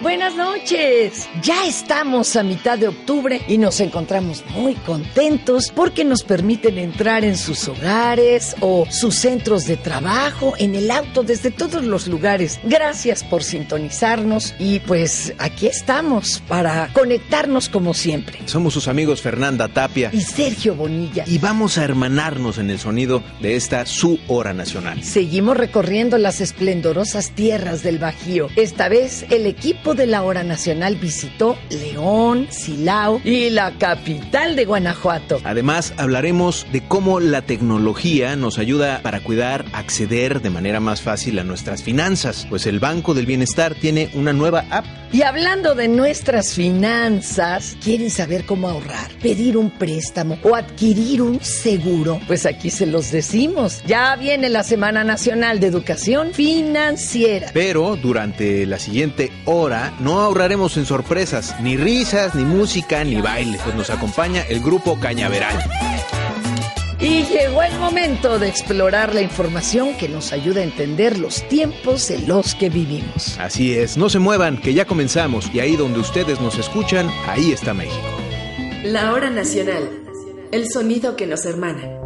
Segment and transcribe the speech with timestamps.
[0.00, 1.28] Buenas noches.
[1.42, 7.24] Ya estamos a mitad de octubre y nos encontramos muy contentos porque nos permiten entrar
[7.24, 12.60] en sus hogares o sus centros de trabajo, en el auto, desde todos los lugares.
[12.62, 18.38] Gracias por sintonizarnos y pues aquí estamos para conectarnos como siempre.
[18.44, 21.24] Somos sus amigos Fernanda Tapia y Sergio Bonilla.
[21.26, 25.02] Y vamos a hermanarnos en el sonido de esta su hora nacional.
[25.02, 28.48] Seguimos recorriendo las esplendorosas tierras del Bajío.
[28.54, 34.64] Esta vez el equipo de la Hora Nacional visitó León, Silao y la capital de
[34.64, 35.40] Guanajuato.
[35.44, 41.38] Además, hablaremos de cómo la tecnología nos ayuda para cuidar, acceder de manera más fácil
[41.38, 44.84] a nuestras finanzas, pues el Banco del Bienestar tiene una nueva app.
[45.10, 51.40] Y hablando de nuestras finanzas, ¿quieren saber cómo ahorrar, pedir un préstamo o adquirir un
[51.40, 52.20] seguro?
[52.26, 53.82] Pues aquí se los decimos.
[53.86, 57.50] Ya viene la Semana Nacional de Educación Financiera.
[57.54, 63.58] Pero durante la siguiente hora, no ahorraremos en sorpresas, ni risas, ni música, ni baile,
[63.62, 65.56] pues nos acompaña el grupo Cañaveral.
[67.00, 72.10] Y llegó el momento de explorar la información que nos ayuda a entender los tiempos
[72.10, 73.38] en los que vivimos.
[73.38, 77.52] Así es, no se muevan, que ya comenzamos y ahí donde ustedes nos escuchan, ahí
[77.52, 78.02] está México.
[78.84, 79.88] La hora nacional,
[80.50, 81.97] el sonido que nos hermana.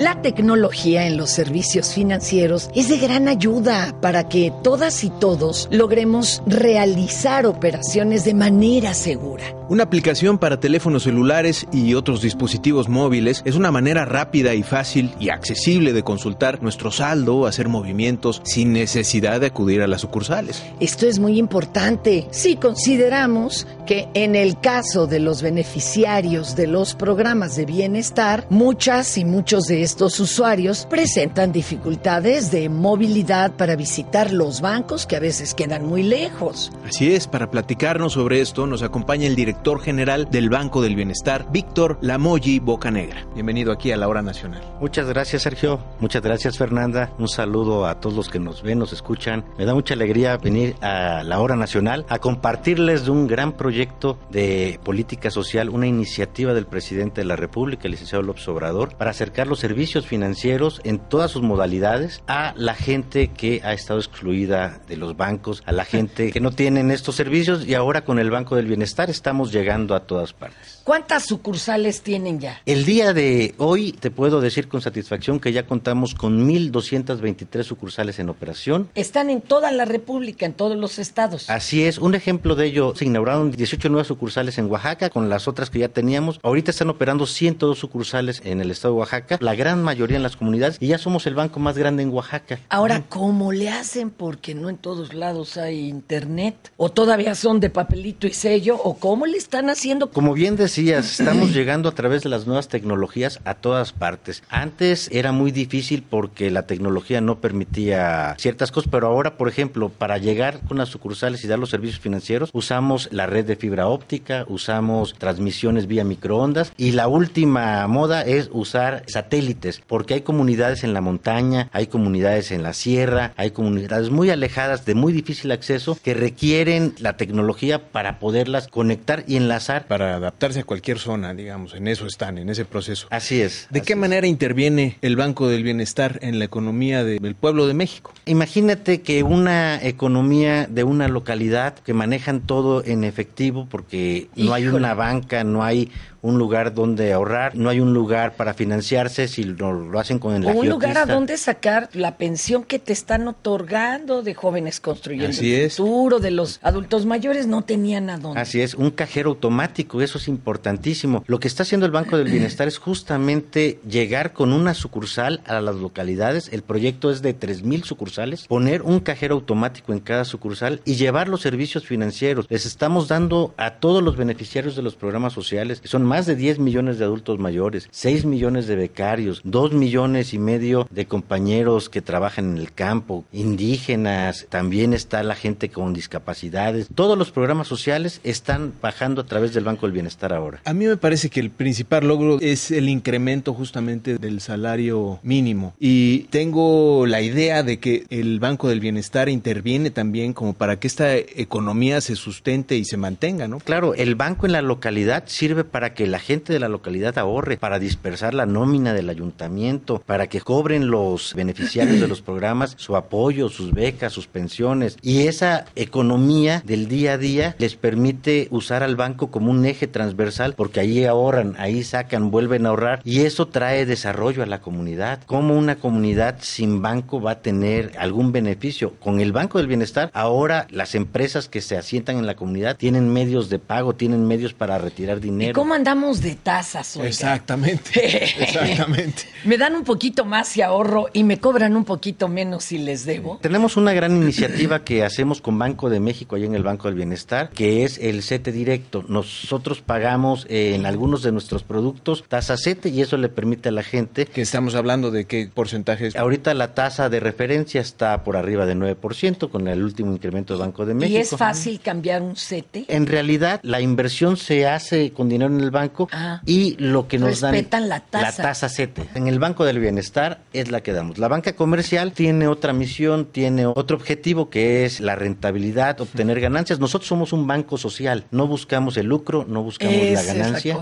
[0.00, 5.68] La tecnología en los servicios financieros es de gran ayuda para que todas y todos
[5.70, 9.59] logremos realizar operaciones de manera segura.
[9.70, 15.14] Una aplicación para teléfonos celulares y otros dispositivos móviles es una manera rápida y fácil
[15.20, 20.00] y accesible de consultar nuestro saldo o hacer movimientos sin necesidad de acudir a las
[20.00, 20.60] sucursales.
[20.80, 26.96] Esto es muy importante si consideramos que en el caso de los beneficiarios de los
[26.96, 34.32] programas de bienestar, muchas y muchos de estos usuarios presentan dificultades de movilidad para visitar
[34.32, 36.72] los bancos que a veces quedan muy lejos.
[36.84, 41.46] Así es, para platicarnos sobre esto nos acompaña el director general del Banco del Bienestar,
[41.52, 43.26] Víctor Lamoyi Bocanegra.
[43.34, 44.62] Bienvenido aquí a la Hora Nacional.
[44.80, 45.78] Muchas gracias, Sergio.
[46.00, 47.12] Muchas gracias, Fernanda.
[47.18, 49.44] Un saludo a todos los que nos ven, nos escuchan.
[49.58, 54.18] Me da mucha alegría venir a la Hora Nacional a compartirles de un gran proyecto
[54.30, 59.10] de política social, una iniciativa del presidente de la República, el licenciado López Obrador, para
[59.10, 64.80] acercar los servicios financieros en todas sus modalidades a la gente que ha estado excluida
[64.88, 68.30] de los bancos, a la gente que no tienen estos servicios y ahora con el
[68.30, 70.79] Banco del Bienestar estamos llegando a todas partes.
[70.90, 72.62] ¿Cuántas sucursales tienen ya?
[72.66, 78.18] El día de hoy te puedo decir con satisfacción que ya contamos con 1.223 sucursales
[78.18, 78.90] en operación.
[78.96, 81.48] Están en toda la República, en todos los estados.
[81.48, 85.46] Así es, un ejemplo de ello, se inauguraron 18 nuevas sucursales en Oaxaca con las
[85.46, 86.40] otras que ya teníamos.
[86.42, 90.34] Ahorita están operando 102 sucursales en el estado de Oaxaca, la gran mayoría en las
[90.34, 92.58] comunidades y ya somos el banco más grande en Oaxaca.
[92.68, 94.10] Ahora, ¿cómo le hacen?
[94.10, 98.96] Porque no en todos lados hay internet o todavía son de papelito y sello o
[98.96, 100.10] cómo le están haciendo?
[100.10, 104.42] Como bien decías, estamos llegando a través de las nuevas tecnologías a todas partes.
[104.48, 109.90] Antes era muy difícil porque la tecnología no permitía ciertas cosas, pero ahora, por ejemplo,
[109.90, 113.88] para llegar con las sucursales y dar los servicios financieros, usamos la red de fibra
[113.88, 120.84] óptica, usamos transmisiones vía microondas y la última moda es usar satélites, porque hay comunidades
[120.84, 125.52] en la montaña, hay comunidades en la sierra, hay comunidades muy alejadas de muy difícil
[125.52, 129.86] acceso que requieren la tecnología para poderlas conectar y enlazar.
[129.86, 133.08] Para adaptarse a cualquier zona, digamos, en eso están, en ese proceso.
[133.10, 133.66] Así es.
[133.70, 138.12] ¿De qué manera interviene el Banco del Bienestar en la economía del pueblo de México?
[138.24, 144.68] Imagínate que una economía de una localidad que manejan todo en efectivo porque no hay
[144.68, 145.90] una banca, no hay
[146.22, 150.34] un lugar donde ahorrar, no hay un lugar para financiarse si lo, lo hacen con
[150.34, 154.80] el O un lugar a donde sacar la pensión que te están otorgando de jóvenes
[154.80, 155.76] construyendo Así el es.
[155.76, 158.40] futuro, de los adultos mayores, no tenían a dónde.
[158.40, 161.24] Así es, un cajero automático, eso es importantísimo.
[161.26, 165.60] Lo que está haciendo el Banco del Bienestar es justamente llegar con una sucursal a
[165.60, 166.48] las localidades.
[166.52, 171.28] El proyecto es de 3.000 sucursales, poner un cajero automático en cada sucursal y llevar
[171.28, 172.46] los servicios financieros.
[172.48, 176.34] Les estamos dando a todos los beneficiarios de los programas sociales, que son más de
[176.34, 181.88] 10 millones de adultos mayores, 6 millones de becarios, 2 millones y medio de compañeros
[181.88, 186.88] que trabajan en el campo, indígenas, también está la gente con discapacidades.
[186.92, 190.60] Todos los programas sociales están bajando a través del Banco del Bienestar ahora.
[190.64, 195.74] A mí me parece que el principal logro es el incremento justamente del salario mínimo.
[195.78, 200.88] Y tengo la idea de que el Banco del Bienestar interviene también como para que
[200.88, 203.60] esta economía se sustente y se mantenga, ¿no?
[203.60, 207.18] Claro, el banco en la localidad sirve para que que la gente de la localidad
[207.18, 212.74] ahorre, para dispersar la nómina del ayuntamiento, para que cobren los beneficiarios de los programas
[212.78, 214.96] su apoyo, sus becas, sus pensiones.
[215.02, 219.88] Y esa economía del día a día les permite usar al banco como un eje
[219.88, 224.62] transversal porque ahí ahorran, ahí sacan, vuelven a ahorrar y eso trae desarrollo a la
[224.62, 225.20] comunidad.
[225.26, 228.94] ¿Cómo una comunidad sin banco va a tener algún beneficio?
[229.00, 233.12] Con el Banco del Bienestar, ahora las empresas que se asientan en la comunidad tienen
[233.12, 235.50] medios de pago, tienen medios para retirar dinero.
[235.50, 237.08] ¿Y cómo andamos de tasas hoy?
[237.08, 237.90] Exactamente.
[238.42, 239.24] Exactamente.
[239.44, 243.04] me dan un poquito más si ahorro y me cobran un poquito menos si les
[243.04, 243.38] debo.
[243.42, 246.94] Tenemos una gran iniciativa que hacemos con Banco de México ahí en el Banco del
[246.94, 249.04] Bienestar, que es el CETE directo.
[249.08, 253.72] Nosotros pagamos eh, en algunos de nuestros productos tasa CETE y eso le permite a
[253.72, 256.14] la gente que estamos hablando de qué porcentajes.
[256.14, 260.60] Ahorita la tasa de referencia está por arriba de 9% con el último incremento del
[260.60, 261.18] Banco de México.
[261.18, 262.84] ¿Y es fácil cambiar un CETE?
[262.86, 265.79] En realidad, la inversión se hace con dinero en el banco
[266.12, 266.42] Ah.
[266.46, 268.42] y lo que nos dan Respetan la tasa.
[268.42, 269.08] la tasa CETE.
[269.14, 271.18] En el Banco del Bienestar es la que damos.
[271.18, 276.78] La banca comercial tiene otra misión, tiene otro objetivo que es la rentabilidad, obtener ganancias.
[276.78, 280.34] Nosotros somos un banco social, no buscamos el lucro, no buscamos Esa la es la
[280.34, 280.78] ganancia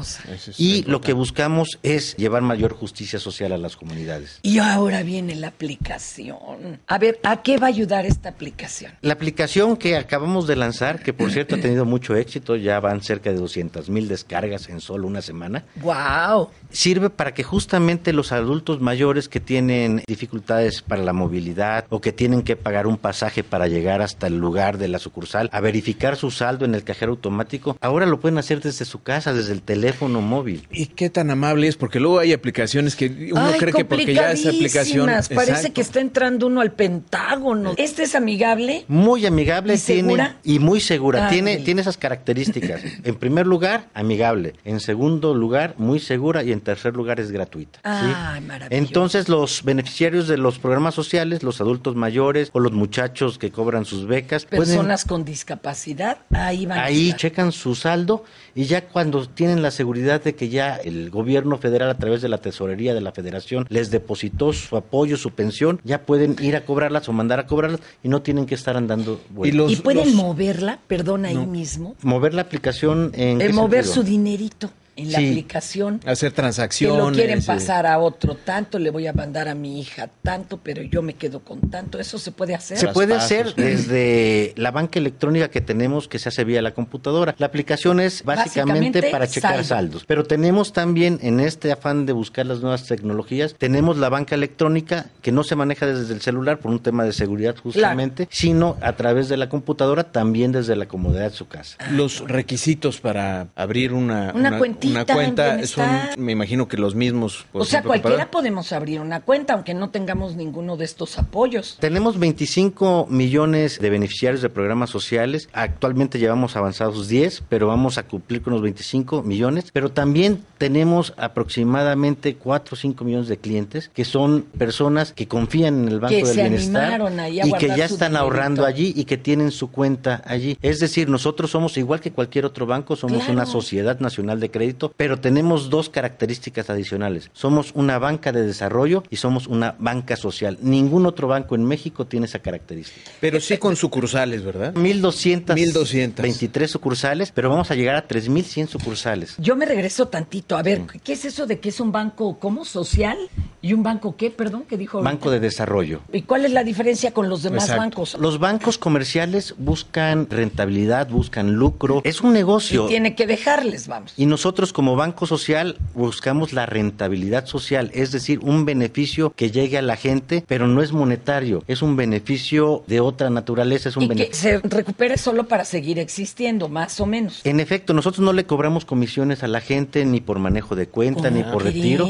[0.57, 4.39] y lo que buscamos es llevar mayor justicia social a las comunidades.
[4.43, 6.81] Y ahora viene la aplicación.
[6.87, 8.93] A ver, ¿a qué va a ayudar esta aplicación?
[9.01, 13.03] La aplicación que acabamos de lanzar, que por cierto ha tenido mucho éxito, ya van
[13.03, 16.49] cerca de 200 mil descargas en solo una semana, ¡Wow!
[16.71, 22.13] sirve para que justamente los adultos mayores que tienen dificultades para la movilidad o que
[22.13, 26.17] tienen que pagar un pasaje para llegar hasta el lugar de la sucursal a verificar
[26.17, 29.61] su saldo en el cajero automático, ahora lo pueden hacer desde su casa, desde el
[29.61, 30.67] teléfono móvil.
[30.73, 31.77] ¿Y qué tan amable es?
[31.77, 35.07] Porque luego hay aplicaciones que uno Ay, cree que porque ya esa aplicación.
[35.07, 35.73] Parece Exacto.
[35.75, 37.75] que está entrando uno al Pentágono.
[37.77, 38.87] ¿Este es amigable?
[38.89, 40.37] Muy amigable ¿Y tiene segura?
[40.45, 41.29] y muy segura.
[41.29, 42.81] Tiene tiene esas características.
[43.05, 44.55] En primer lugar, amigable.
[44.65, 47.79] En segundo lugar, muy segura y en tercer lugar es gratuita.
[47.83, 48.13] ¿sí?
[48.15, 48.69] Ay, maravilloso.
[48.87, 53.85] Entonces, los beneficiarios de los programas sociales, los adultos mayores o los muchachos que cobran
[53.85, 56.79] sus becas, pueden Personas con discapacidad, ahí van.
[56.79, 57.21] a ahí estar.
[57.21, 61.91] checan su saldo y ya cuando tienen la seguridad de que ya el gobierno federal
[61.91, 66.03] a través de la tesorería de la federación les depositó su apoyo, su pensión, ya
[66.03, 69.21] pueden ir a cobrarlas o mandar a cobrarlas y no tienen que estar andando
[69.53, 71.97] los- ¿Y pueden los- moverla, perdón, ahí mismo?
[72.03, 73.95] mover la aplicación en El mover sentido?
[74.05, 74.68] su dinerito
[74.99, 75.29] en la Sí.
[75.31, 76.01] aplicación.
[76.07, 76.99] Hacer Que transacciones.
[76.99, 80.59] lo quieren eh, pasar a otro tanto, le voy a mandar a mi hija tanto,
[80.63, 81.99] pero yo me quedo con tanto.
[81.99, 82.79] ¿Eso se puede hacer?
[82.79, 87.35] Se puede hacer desde la banca electrónica que tenemos que se hace vía la computadora.
[87.39, 89.65] La aplicación es básicamente, Básicamente, para checar saldo.
[89.65, 90.05] saldos.
[90.07, 95.07] Pero tenemos también en este afán de buscar las nuevas tecnologías, tenemos la banca electrónica
[95.23, 98.93] que no se maneja desde el celular por un tema de seguridad justamente, sino a
[98.95, 101.77] través de la computadora también desde la comodidad de su casa.
[101.93, 105.87] Los requisitos para abrir una, Una cuentita una cuenta en son,
[106.17, 107.47] me imagino que los mismos.
[107.53, 111.19] por o sea, cualquiera para- podemos abrir una cuenta, aunque no tengamos ninguno de estos
[111.19, 111.77] apoyos.
[111.81, 115.49] Tenemos 25 millones de beneficiarios de programas sociales.
[115.53, 119.71] Actualmente llevamos avanzados 10, pero vamos a cumplir con los 25 millones.
[119.73, 121.15] Pero también tenemos
[121.59, 126.15] aproximadamente 4 o 5 millones de clientes que son personas que confían en el Banco
[126.15, 128.19] Que del se Bienestar animaron ahí a y que ya están dinerito.
[128.19, 130.57] ahorrando allí y que tienen su cuenta allí.
[130.63, 133.33] Es decir, nosotros somos igual que cualquier otro banco, somos Claro.
[133.33, 137.31] una sociedad nacional de crédito, pero tenemos dos características adicionales.
[137.33, 140.59] Somos una banca de desarrollo y somos una banca social.
[140.61, 143.11] Ningún otro banco en México tiene esa característica.
[143.21, 144.75] Pero sí con sucursales, ¿verdad?
[144.75, 146.23] 1200 1200.
[146.23, 149.35] 23 sucursales, pero vamos a llegar a 3100 sucursales.
[149.39, 150.57] Yo me regreso tantito.
[150.57, 152.65] A ver, ¿qué es eso de que es un banco, ¿cómo?
[152.65, 153.17] ¿Social?
[153.61, 154.31] ¿Y un banco qué?
[154.31, 154.99] Perdón, ¿qué dijo?
[154.99, 155.11] ahorita?
[155.11, 156.01] Banco de desarrollo.
[156.13, 157.81] ¿Y cuál es la diferencia con los demás Exacto.
[157.83, 158.17] bancos?
[158.21, 162.01] Los bancos comerciales buscan rentabilidad, buscan lucro.
[162.05, 162.87] Es un negocio.
[162.87, 164.13] Y tiene que dejarles, vamos.
[164.17, 169.79] Y nosotros como Banco Social buscamos la rentabilidad social, es decir, un beneficio que llegue
[169.79, 174.05] a la gente, pero no es monetario, es un beneficio de otra naturaleza, es un
[174.05, 174.61] Y que beneficio...
[174.61, 177.41] se recupere solo para seguir existiendo, más o menos.
[177.45, 181.31] En efecto, nosotros no le cobramos comisiones a la gente ni por manejo de cuenta
[181.31, 182.07] ni ¿Cómo por retiro.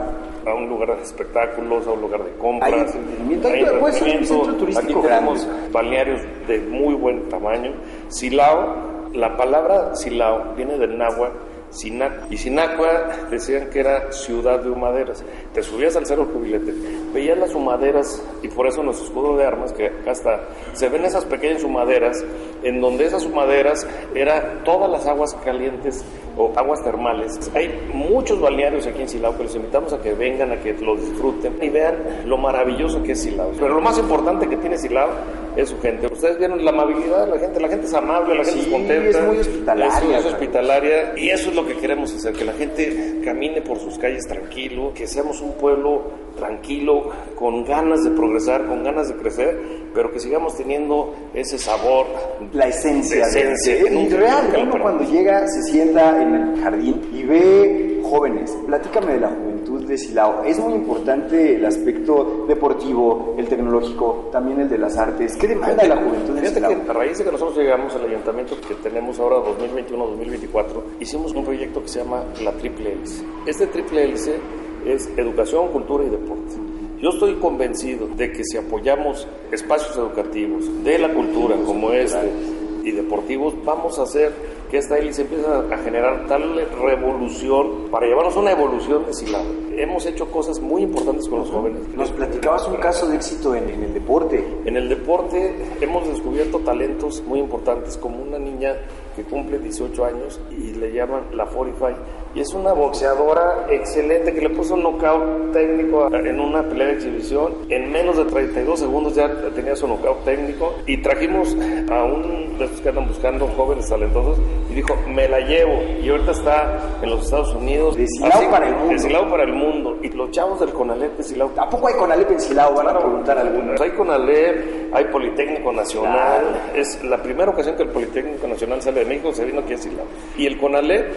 [0.47, 2.73] a un lugar de espectáculos, a un lugar de compras.
[2.73, 4.55] Hay entretenimiento, hay entretenimiento.
[4.59, 5.73] turístico Aquí tenemos grande.
[5.73, 7.73] balnearios de muy buen tamaño.
[8.09, 8.75] Silao,
[9.13, 11.37] la palabra Silao viene del náhuatl
[11.73, 12.31] Sinac.
[12.31, 15.25] Y Sinacua decían que era ciudad de humaderas.
[15.53, 16.73] Te subías al cerro Cubilete,
[17.13, 20.41] veías las humaderas y por eso nuestro escudo de armas, que acá está,
[20.75, 22.25] se ven esas pequeñas humaderas,
[22.63, 26.05] en donde esas humaderas eran todas las aguas calientes
[26.37, 27.51] o aguas termales.
[27.55, 30.97] Hay muchos balnearios aquí en Silao que los invitamos a que vengan, a que lo
[30.97, 33.51] disfruten y vean lo maravilloso que es Silao.
[33.59, 35.11] Pero lo más importante que tiene Silao
[35.57, 36.07] es su gente.
[36.07, 39.09] Ustedes vieron la amabilidad, la gente, la gente es amable, la gente Sí, es contenta.
[39.19, 42.53] es muy hospitalaria, Es, es hospitalaria y eso es lo que queremos hacer, que la
[42.53, 46.03] gente camine por sus calles tranquilo, que seamos un pueblo
[46.37, 49.59] tranquilo, con ganas de progresar, con ganas de crecer,
[49.95, 52.07] pero que sigamos teniendo ese sabor.
[52.53, 53.21] La esencia.
[53.21, 57.23] La esencia, de- que nunca- real, uno cuando llega se sienta en el jardín y
[57.25, 58.55] ve jóvenes.
[58.67, 60.45] Platícame de la juventud de Silao.
[60.45, 65.35] Es muy importante el aspecto deportivo, el tecnológico, también el de las artes.
[65.37, 66.85] ¿Qué demanda la juventud de Silao?
[66.85, 71.43] que a raíz de que nosotros llegamos al ayuntamiento que tenemos ahora 2021-2024, hicimos un
[71.43, 73.25] proyecto que se llama la Triple Hélice.
[73.47, 74.35] Este Triple Hélice
[74.85, 76.53] es educación, cultura y deporte.
[77.01, 82.31] Yo estoy convencido de que si apoyamos espacios educativos de la cultura como este
[82.85, 84.33] y deportivos, vamos a hacer
[84.73, 89.45] que esta hélice empieza a generar tal revolución para llevarnos a una evolución de Silao.
[89.77, 91.87] Hemos hecho cosas muy importantes con los jóvenes.
[91.95, 94.43] Nos platicabas un caso de éxito en, en el deporte.
[94.65, 95.02] En el deporte
[95.81, 98.77] hemos descubierto talentos muy importantes, como una niña
[99.17, 104.41] que cumple 18 años y le llaman la 45 y es una boxeadora excelente que
[104.41, 107.53] le puso un knockout técnico en una pelea de exhibición.
[107.69, 111.55] En menos de 32 segundos ya tenía su knockout técnico y trajimos
[111.91, 114.39] a un de estos que andan buscando jóvenes talentosos
[114.71, 115.75] y dijo, me la llevo.
[116.03, 117.97] Y ahorita está en los Estados Unidos.
[117.97, 118.93] De Silao para el mundo.
[118.93, 119.99] De Silao para el mundo.
[120.03, 121.51] Y los chavos del Conalep de Silao.
[121.59, 122.75] ¿A poco hay Conalep en Silao?
[122.75, 123.79] Van a preguntar algunos.
[123.79, 126.73] Hay Conalep, hay Politécnico Nacional.
[126.75, 129.79] Es la primera ocasión que el Politécnico Nacional sale de México, se vino aquí a
[129.79, 130.07] Silao.
[130.37, 131.15] Y el Conalep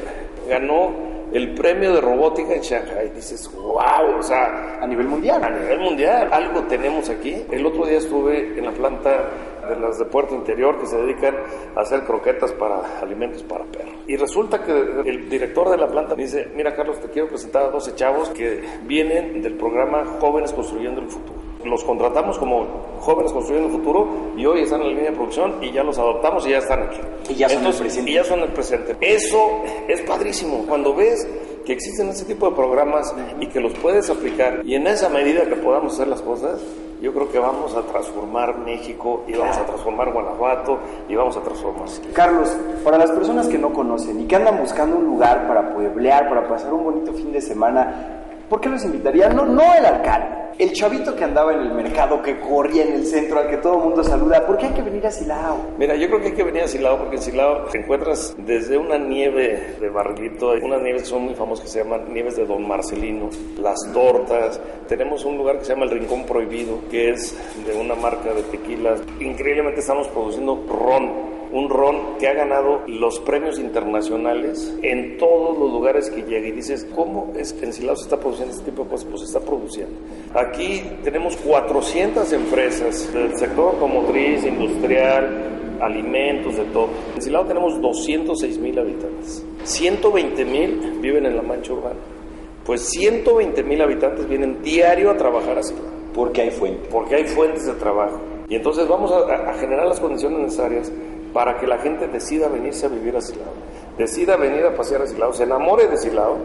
[0.47, 3.11] ganó el premio de robótica en Shanghai.
[3.13, 5.43] Dices, wow, o sea, a nivel mundial.
[5.43, 7.43] A nivel mundial, algo tenemos aquí.
[7.51, 9.29] El otro día estuve en la planta
[9.67, 11.35] de las de Puerto Interior que se dedican
[11.75, 13.95] a hacer croquetas para alimentos para perros.
[14.07, 17.63] Y resulta que el director de la planta me dice, mira Carlos, te quiero presentar
[17.63, 21.54] a 12 chavos que vienen del programa Jóvenes Construyendo el Futuro.
[21.65, 22.65] Los contratamos como
[22.99, 25.97] jóvenes construyendo el futuro y hoy están en la línea de producción y ya los
[25.97, 26.99] adoptamos y ya están aquí.
[27.29, 28.11] Y ya son Entonces, el presente.
[28.11, 28.95] Y ya son el presente.
[29.01, 29.49] Eso
[29.87, 30.65] es padrísimo.
[30.67, 31.27] Cuando ves
[31.65, 35.45] que existen ese tipo de programas y que los puedes aplicar y en esa medida
[35.45, 36.61] que podamos hacer las cosas,
[37.01, 41.41] yo creo que vamos a transformar México y vamos a transformar Guanajuato y vamos a
[41.41, 41.87] transformar.
[42.13, 46.29] Carlos, para las personas que no conocen y que andan buscando un lugar para pueblear,
[46.29, 48.14] para pasar un bonito fin de semana,
[48.49, 49.29] ¿por qué los invitaría?
[49.29, 53.05] No, no el alcalde, el chavito que andaba en el mercado, que corría en el
[53.05, 54.45] centro, al que todo el mundo saluda.
[54.45, 55.57] ¿Por qué hay que venir a Silao?
[55.77, 58.77] Mira, yo creo que hay que venir a Silao porque en Silao te encuentras desde
[58.77, 62.45] una nieve de barrilito, unas nieves que son muy famosas que se llaman nieves de
[62.45, 63.29] Don Marcelino,
[63.59, 67.95] las tortas, tenemos un lugar que se llama el Rincón Prohibido, que es de una
[67.95, 69.01] marca de tequilas.
[69.19, 75.71] Increíblemente estamos produciendo ron, un ron que ha ganado los premios internacionales en todos los
[75.71, 78.83] lugares que llega y dices, ¿cómo es que en Silao se está produciendo este tipo
[78.83, 79.07] de cosas?
[79.09, 79.95] Pues está produciendo.
[80.33, 86.89] Aquí tenemos 400 empresas del sector automotriz, industrial, alimentos, de todo.
[87.15, 89.45] En Silao tenemos 206 mil habitantes.
[89.63, 91.99] 120 mil viven en la mancha urbana.
[92.65, 95.85] Pues 120 mil habitantes vienen diario a trabajar a Silao.
[96.13, 96.87] Porque hay fuente.
[96.91, 98.19] Porque hay fuentes de trabajo.
[98.47, 100.91] Y entonces vamos a, a generar las condiciones necesarias
[101.35, 103.51] para que la gente decida venirse a vivir a Silao,
[103.97, 106.37] decida venir a pasear a Silao, se enamore de Silao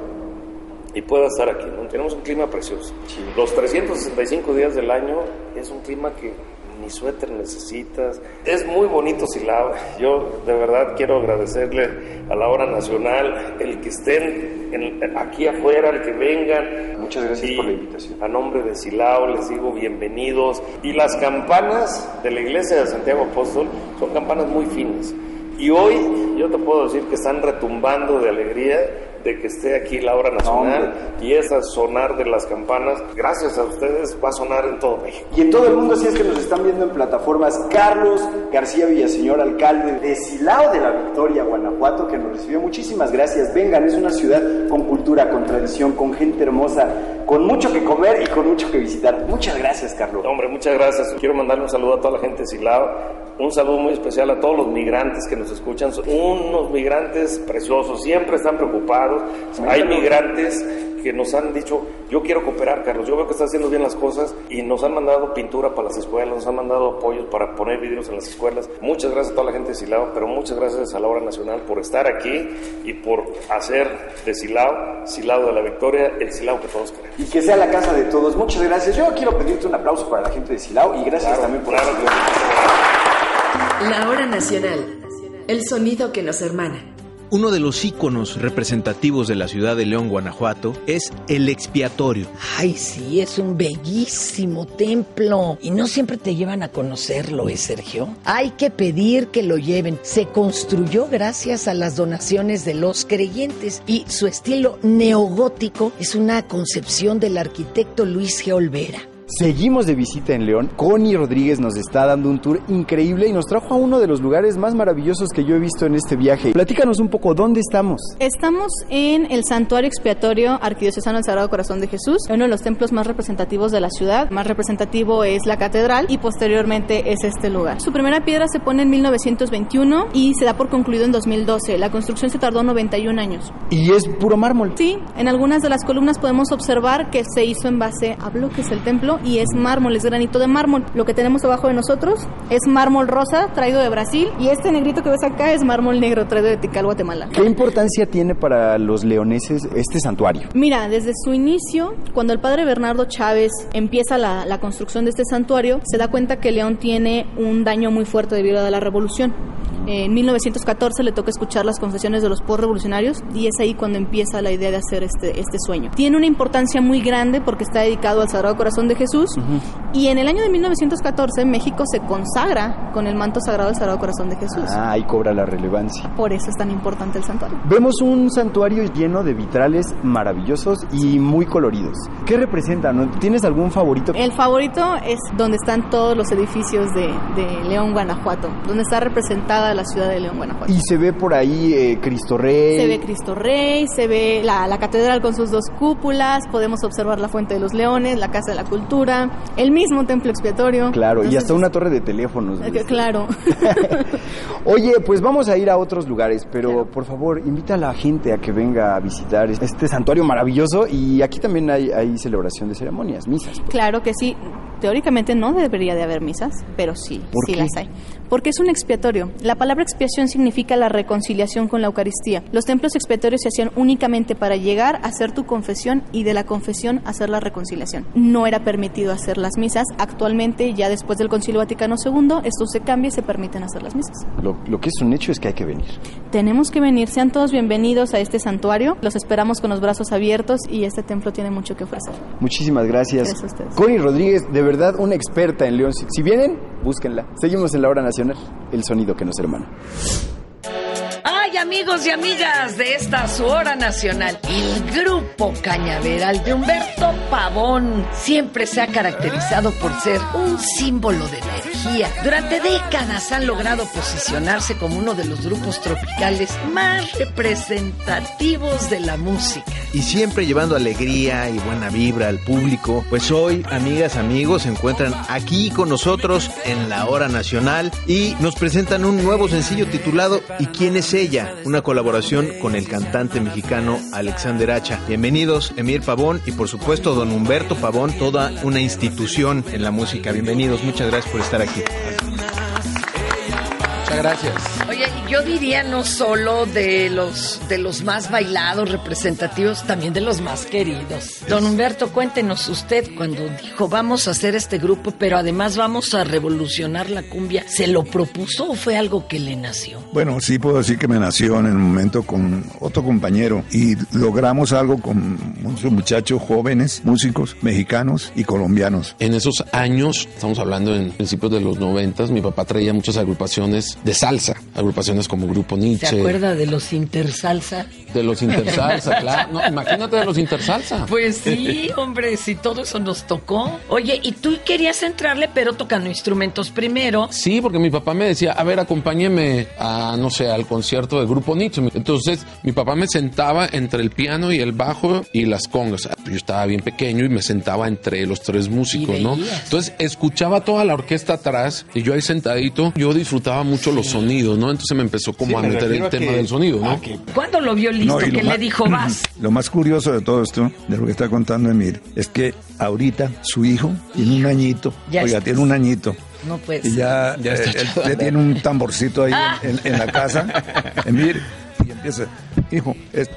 [0.92, 1.66] y pueda estar aquí.
[1.66, 1.86] ¿no?
[1.86, 2.92] Tenemos un clima precioso.
[3.36, 5.20] Los 365 días del año
[5.54, 6.32] es un clima que
[6.80, 8.20] ni suéter necesitas.
[8.44, 9.72] Es muy bonito Silao.
[9.98, 11.88] Yo de verdad quiero agradecerle
[12.30, 17.00] a la hora nacional el que estén en- aquí afuera, el que vengan.
[17.00, 18.22] Muchas gracias por la invitación.
[18.22, 20.62] A nombre de Silao les digo bienvenidos.
[20.82, 23.66] Y las campanas de la iglesia de Santiago Apóstol
[23.98, 25.14] son campanas muy finas.
[25.58, 25.94] Y hoy
[26.38, 28.78] yo te puedo decir que están retumbando de alegría
[29.24, 33.64] de que esté aquí la hora nacional y ese sonar de las campanas, gracias a
[33.64, 35.28] ustedes, va a sonar en todo México.
[35.36, 38.86] Y en todo el mundo, si es que nos están viendo en plataformas, Carlos García
[38.86, 42.60] Villaseñor, alcalde de Silao de la Victoria, Guanajuato, que nos recibió.
[42.60, 43.52] Muchísimas gracias.
[43.54, 46.88] Vengan, es una ciudad con cultura, con tradición, con gente hermosa,
[47.26, 49.26] con mucho que comer y con mucho que visitar.
[49.28, 50.24] Muchas gracias, Carlos.
[50.26, 51.14] Hombre, muchas gracias.
[51.18, 52.88] Quiero mandarle un saludo a toda la gente de Silao,
[53.40, 55.90] un saludo muy especial a todos los migrantes que nos escuchan.
[56.06, 59.09] Unos migrantes preciosos, siempre están preocupados.
[59.68, 60.64] Hay migrantes
[61.02, 63.94] que nos han dicho, yo quiero cooperar, Carlos, yo veo que estás haciendo bien las
[63.96, 67.80] cosas y nos han mandado pintura para las escuelas, nos han mandado apoyos para poner
[67.80, 68.68] vidrios en las escuelas.
[68.80, 71.60] Muchas gracias a toda la gente de Silao, pero muchas gracias a la Hora Nacional
[71.62, 72.48] por estar aquí
[72.84, 73.88] y por hacer
[74.24, 77.18] de Silao, Silao de la Victoria, el Silao que todos queremos.
[77.18, 78.36] Y que sea la casa de todos.
[78.36, 78.96] Muchas gracias.
[78.96, 81.74] Yo quiero pedirte un aplauso para la gente de Silao y gracias Claro, también por
[81.74, 81.90] claro.
[83.88, 84.98] La hora nacional.
[85.48, 86.84] El sonido que nos hermana.
[87.32, 92.26] Uno de los íconos representativos de la ciudad de León, Guanajuato, es el expiatorio.
[92.58, 95.56] Ay, sí, es un bellísimo templo.
[95.62, 98.16] Y no siempre te llevan a conocerlo, ¿eh, Sergio?
[98.24, 100.00] Hay que pedir que lo lleven.
[100.02, 106.48] Se construyó gracias a las donaciones de los creyentes y su estilo neogótico es una
[106.48, 108.52] concepción del arquitecto Luis G.
[108.52, 109.09] Olvera.
[109.38, 110.70] Seguimos de visita en León.
[110.74, 114.20] Connie Rodríguez nos está dando un tour increíble y nos trajo a uno de los
[114.20, 116.50] lugares más maravillosos que yo he visto en este viaje.
[116.52, 118.00] Platícanos un poco, ¿dónde estamos?
[118.18, 122.90] Estamos en el Santuario Expiatorio Arquidiocesano del Sagrado Corazón de Jesús, uno de los templos
[122.90, 124.28] más representativos de la ciudad.
[124.30, 127.80] Más representativo es la catedral y posteriormente es este lugar.
[127.80, 131.78] Su primera piedra se pone en 1921 y se da por concluido en 2012.
[131.78, 133.52] La construcción se tardó 91 años.
[133.70, 134.72] Y es puro mármol.
[134.74, 138.72] Sí, en algunas de las columnas podemos observar que se hizo en base a bloques
[138.72, 140.84] el templo y es mármol, es granito de mármol.
[140.94, 145.02] Lo que tenemos abajo de nosotros es mármol rosa traído de Brasil y este negrito
[145.02, 147.28] que ves acá es mármol negro traído de Tikal, Guatemala.
[147.32, 150.48] ¿Qué importancia tiene para los leoneses este santuario?
[150.54, 155.24] Mira, desde su inicio, cuando el padre Bernardo Chávez empieza la, la construcción de este
[155.24, 159.34] santuario, se da cuenta que León tiene un daño muy fuerte debido a la revolución.
[159.92, 164.40] En 1914 le toca escuchar las confesiones de los revolucionarios y es ahí cuando empieza
[164.40, 165.90] la idea de hacer este, este sueño.
[165.96, 169.30] Tiene una importancia muy grande porque está dedicado al Sagrado Corazón de Jesús
[169.92, 173.98] y en el año de 1914 México se consagra con el manto sagrado del Sagrado
[173.98, 174.62] Corazón de Jesús.
[174.68, 176.08] Ah, ahí cobra la relevancia.
[176.14, 177.58] Por eso es tan importante el santuario.
[177.68, 181.96] Vemos un santuario lleno de vitrales maravillosos y muy coloridos.
[182.26, 182.92] ¿Qué representa?
[182.92, 183.10] ¿No?
[183.18, 184.12] ¿Tienes algún favorito?
[184.14, 189.74] El favorito es donde están todos los edificios de, de León, Guanajuato, donde está representada
[189.74, 190.72] la ciudad de León, Guanajuato.
[190.72, 192.78] Y se ve por ahí eh, Cristo Rey.
[192.78, 197.20] Se ve Cristo Rey, se ve la, la, catedral con sus dos cúpulas, podemos observar
[197.20, 200.90] la Fuente de los Leones, la Casa de la Cultura, el mismo templo expiatorio.
[200.92, 202.60] Claro, Entonces, y hasta una torre de teléfonos.
[202.60, 203.26] Eh, claro.
[204.64, 206.90] Oye, pues vamos a ir a otros lugares, pero claro.
[206.90, 211.22] por favor, invita a la gente a que venga a visitar este santuario maravilloso y
[211.22, 213.58] aquí también hay, hay celebración de ceremonias, misas.
[213.58, 213.70] Pues.
[213.70, 214.36] Claro que sí.
[214.80, 217.56] Teóricamente no debería de haber misas, pero sí, sí qué?
[217.56, 217.90] las hay.
[218.30, 219.30] Porque es un expiatorio.
[219.42, 222.42] La palabra expiación significa la reconciliación con la Eucaristía.
[222.50, 226.44] Los templos expiatorios se hacían únicamente para llegar a hacer tu confesión y de la
[226.44, 228.06] confesión hacer la reconciliación.
[228.14, 229.84] No era permitido hacer las misas.
[229.98, 233.94] Actualmente, ya después del Concilio Vaticano II, esto se cambia y se permiten hacer las
[233.94, 234.26] misas.
[234.42, 235.90] Lo, lo, que es un hecho es que hay que venir.
[236.30, 237.08] Tenemos que venir.
[237.08, 238.96] Sean todos bienvenidos a este santuario.
[239.02, 242.14] Los esperamos con los brazos abiertos y este templo tiene mucho que ofrecer.
[242.40, 243.28] Muchísimas gracias.
[243.28, 243.74] Gracias a ustedes.
[243.74, 245.92] Connie Rodríguez, de verdad una experta en León.
[245.92, 247.26] Si, si vienen, búsquenla.
[247.38, 248.38] Seguimos en la hora nacional.
[248.72, 249.66] El sonido que nos hermana humano.
[251.24, 258.06] Ah, Amigos y amigas de esta su hora nacional, el grupo Cañaveral de Humberto Pavón
[258.12, 262.08] siempre se ha caracterizado por ser un símbolo de energía.
[262.24, 269.16] Durante décadas han logrado posicionarse como uno de los grupos tropicales más representativos de la
[269.16, 269.70] música.
[269.92, 273.04] Y siempre llevando alegría y buena vibra al público.
[273.10, 278.54] Pues hoy, amigas, amigos, se encuentran aquí con nosotros en la hora nacional y nos
[278.54, 281.29] presentan un nuevo sencillo titulado ¿Y quién es ella?
[281.64, 284.98] Una colaboración con el cantante mexicano Alexander Hacha.
[285.06, 290.32] Bienvenidos, Emir Pavón y por supuesto don Humberto Pavón, toda una institución en la música.
[290.32, 291.82] Bienvenidos, muchas gracias por estar aquí.
[294.00, 294.79] Muchas gracias.
[295.30, 300.66] Yo diría no solo de los de los más bailados, representativos, también de los más
[300.66, 301.42] queridos.
[301.48, 306.24] Don Humberto, cuéntenos usted cuando dijo vamos a hacer este grupo, pero además vamos a
[306.24, 310.00] revolucionar la cumbia, ¿se lo propuso o fue algo que le nació?
[310.12, 314.72] Bueno, sí puedo decir que me nació en el momento con otro compañero y logramos
[314.72, 319.14] algo con muchos muchachos jóvenes, músicos mexicanos y colombianos.
[319.20, 323.96] En esos años, estamos hablando en principios de los noventas, mi papá traía muchas agrupaciones
[324.02, 326.06] de salsa, agrupaciones como Grupo Nietzsche.
[326.06, 327.86] ¿Se acuerda de los Intersalsa?
[328.14, 329.52] De los Intersalsa, claro.
[329.52, 331.06] No, imagínate de los Intersalsa.
[331.06, 333.78] Pues sí, hombre, si todo eso nos tocó.
[333.88, 337.28] Oye, y tú querías entrarle, pero tocando instrumentos primero.
[337.30, 341.28] Sí, porque mi papá me decía, a ver, acompáñeme a, no sé, al concierto del
[341.28, 341.82] Grupo Nietzsche.
[341.94, 346.08] Entonces, mi papá me sentaba entre el piano y el bajo y las congas.
[346.24, 349.34] Yo estaba bien pequeño y me sentaba entre los tres músicos, ¿no?
[349.64, 354.58] Entonces, escuchaba toda la orquesta atrás y yo ahí sentadito, yo disfrutaba mucho los sonidos,
[354.58, 354.70] ¿no?
[354.70, 357.00] Entonces me empezó como Sí, a me meter el tema que- del sonido, ¿no?
[357.00, 358.14] que- ¿Cuándo lo vio listo?
[358.14, 359.22] No, que le más- dijo vas?
[359.40, 363.30] Lo más curioso de todo esto, de lo que está contando Emir, es que ahorita
[363.42, 364.92] su hijo tiene un añito.
[365.10, 365.44] Ya Oiga, está.
[365.44, 366.14] tiene un añito.
[366.46, 366.92] No puede Y ser.
[366.94, 369.58] ya, Ya está eh, él, tiene un tamborcito ahí Ah.
[369.62, 370.46] en, en la casa.
[371.04, 371.40] Emir,
[371.86, 372.24] y empieza,
[372.70, 373.28] hijo, es-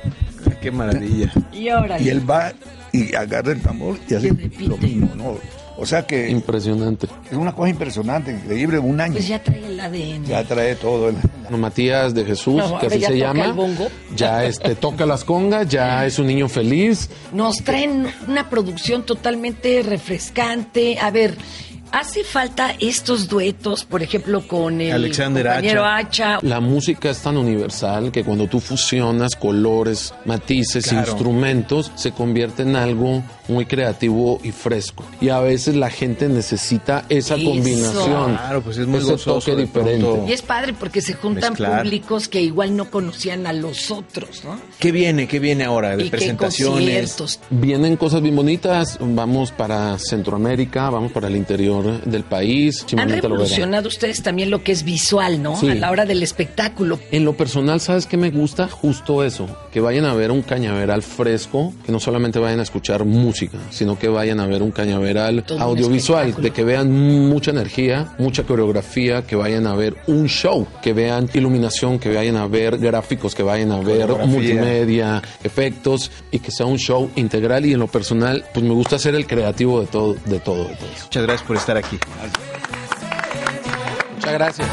[0.61, 1.31] Qué maravilla.
[1.51, 1.99] Y ahora.
[1.99, 2.53] y él va
[2.93, 5.37] y agarra el tambor y hace lo mismo, ¿no?
[5.83, 7.07] O sea que Impresionante.
[7.29, 9.13] es una cosa impresionante, increíble, un año.
[9.13, 10.25] Pues ya trae el ADN.
[10.25, 11.09] Ya trae todo.
[11.09, 11.15] el-
[11.49, 13.87] No, Matías de Jesús, No, que así ya se toca llama, el bongo.
[14.15, 17.09] ya este toca las congas, ya es un niño feliz.
[17.33, 20.97] Nos traen una producción totalmente refrescante.
[20.99, 21.35] A ver,
[21.93, 26.39] hace falta estos duetos, por ejemplo, con el Alexander compañero Hacha.
[26.41, 31.07] La música es tan universal que cuando tú fusionas colores, matices, Claro.
[31.07, 35.05] instrumentos, se convierte en algo muy creativo y fresco.
[35.21, 37.45] Y a veces la gente necesita esa Eso.
[37.45, 40.03] combinación, Claro, pues es muy ese gozoso toque diferente.
[40.05, 40.25] pronto.
[40.27, 41.83] Y es padre porque se juntan Mezclar.
[41.83, 44.59] públicos que igual no conocían a los otros, ¿no?
[44.79, 45.27] ¿Qué viene?
[45.27, 45.95] ¿Qué viene ahora?
[45.95, 46.73] De Y qué presentaciones.
[47.11, 47.39] conciertos.
[47.51, 52.85] Vienen cosas bien bonitas, vamos para Centroamérica, vamos para el interior del país.
[52.97, 55.55] Han revolucionado ustedes también lo que es visual, ¿no?
[55.55, 55.69] Sí.
[55.69, 56.99] A la hora del espectáculo.
[57.11, 58.67] En lo personal, ¿sabes qué me gusta?
[58.67, 59.47] Justo eso.
[59.71, 63.97] que vayan a ver un cañaveral fresco, que no solamente vayan a escuchar música, sino
[63.97, 69.23] que vayan a ver un cañaveral Todo audiovisual, de que vean mucha energía, mucha coreografía,
[69.23, 73.41] que vayan a ver un show, que vean iluminación, que vayan a ver gráficos, que
[73.41, 78.45] vayan a ver multimedia, efectos y que sea un show integral y en lo personal,
[78.53, 80.89] pues me gusta ser el creativo de todo, de todo, de todo.
[81.03, 81.99] Muchas gracias por estar aquí.
[84.15, 84.69] Muchas gracias.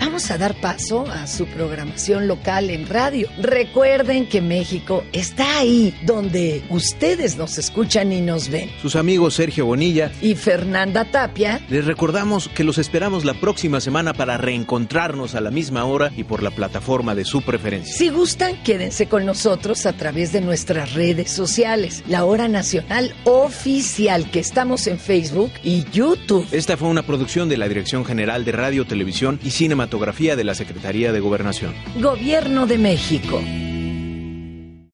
[0.00, 3.28] Vamos a dar paso a su programación local en radio.
[3.38, 8.70] Recuerden que México está ahí, donde ustedes nos escuchan y nos ven.
[8.80, 14.14] Sus amigos Sergio Bonilla, Y Fernanda Tapia, les recordamos que los esperamos la próxima semana
[14.14, 17.94] para reencontrarnos a la misma hora y por la plataforma de su preferencia.
[17.94, 22.02] si gustan, quédense con nosotros a través de nuestras redes sociales.
[22.08, 26.46] La Hora Nacional Oficial, que estamos en Facebook y YouTube.
[26.52, 29.50] Esta fue una producción de la Dirección General de Radio, Televisión y
[29.90, 31.74] Cinematografía de la Secretaría de Gobernación.
[31.96, 33.42] Gobierno de México.